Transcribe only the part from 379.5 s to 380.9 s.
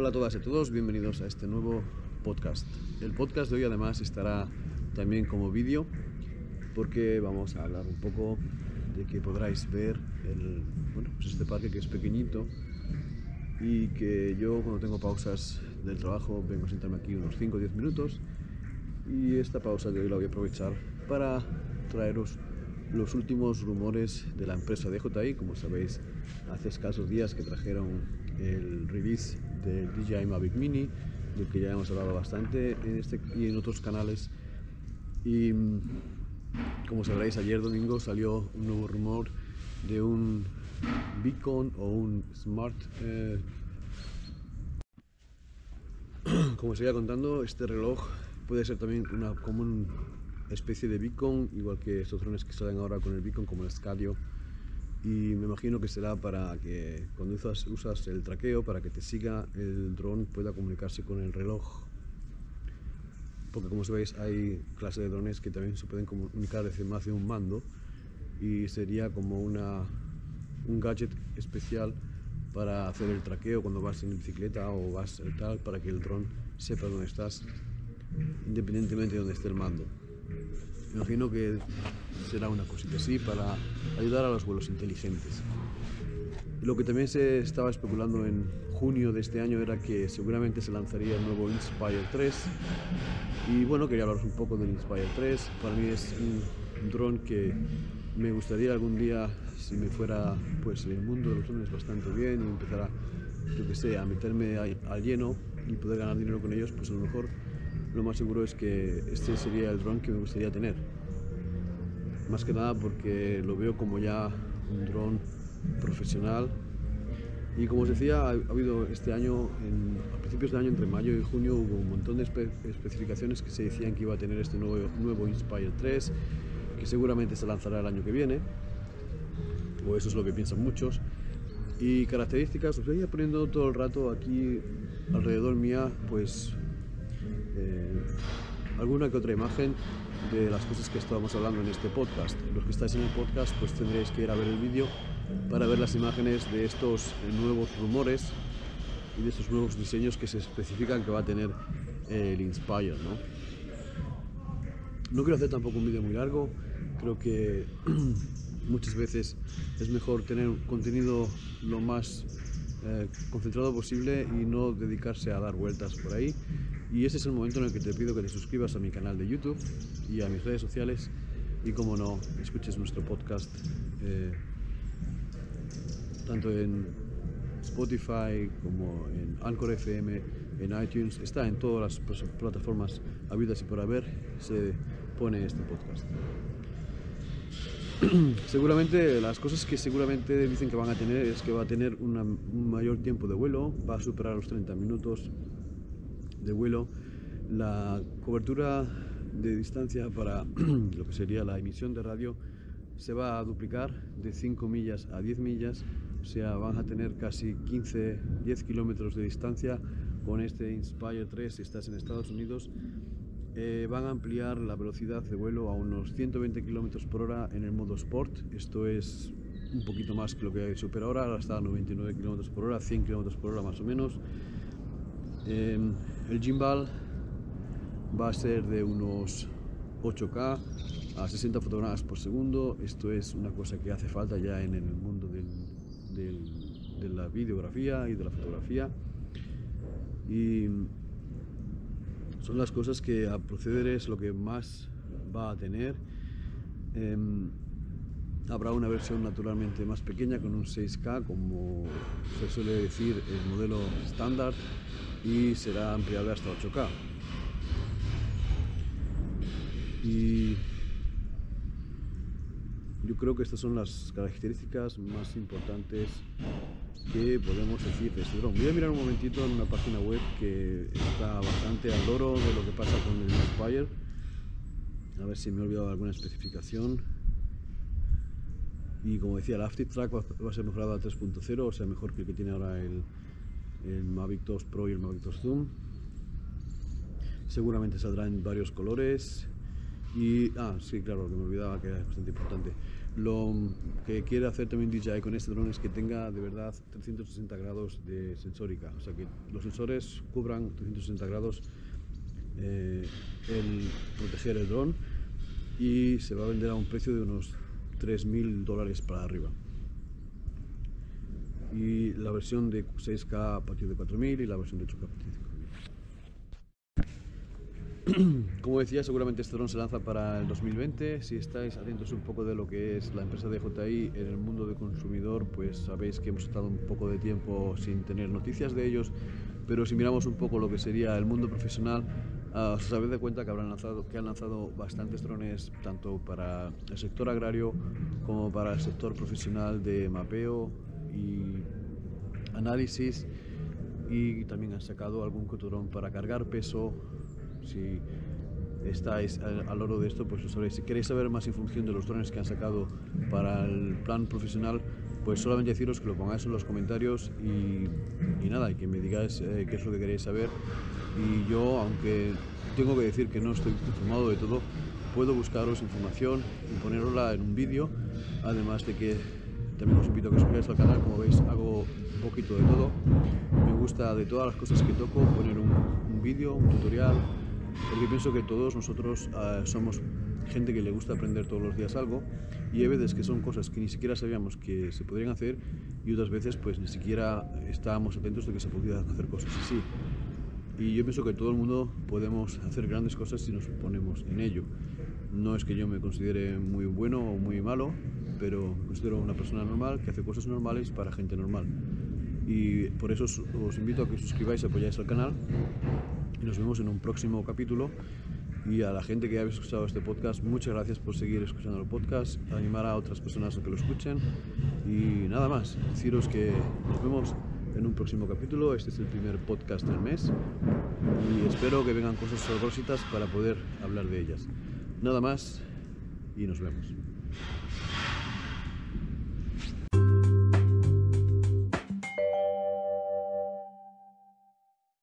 somos gente que le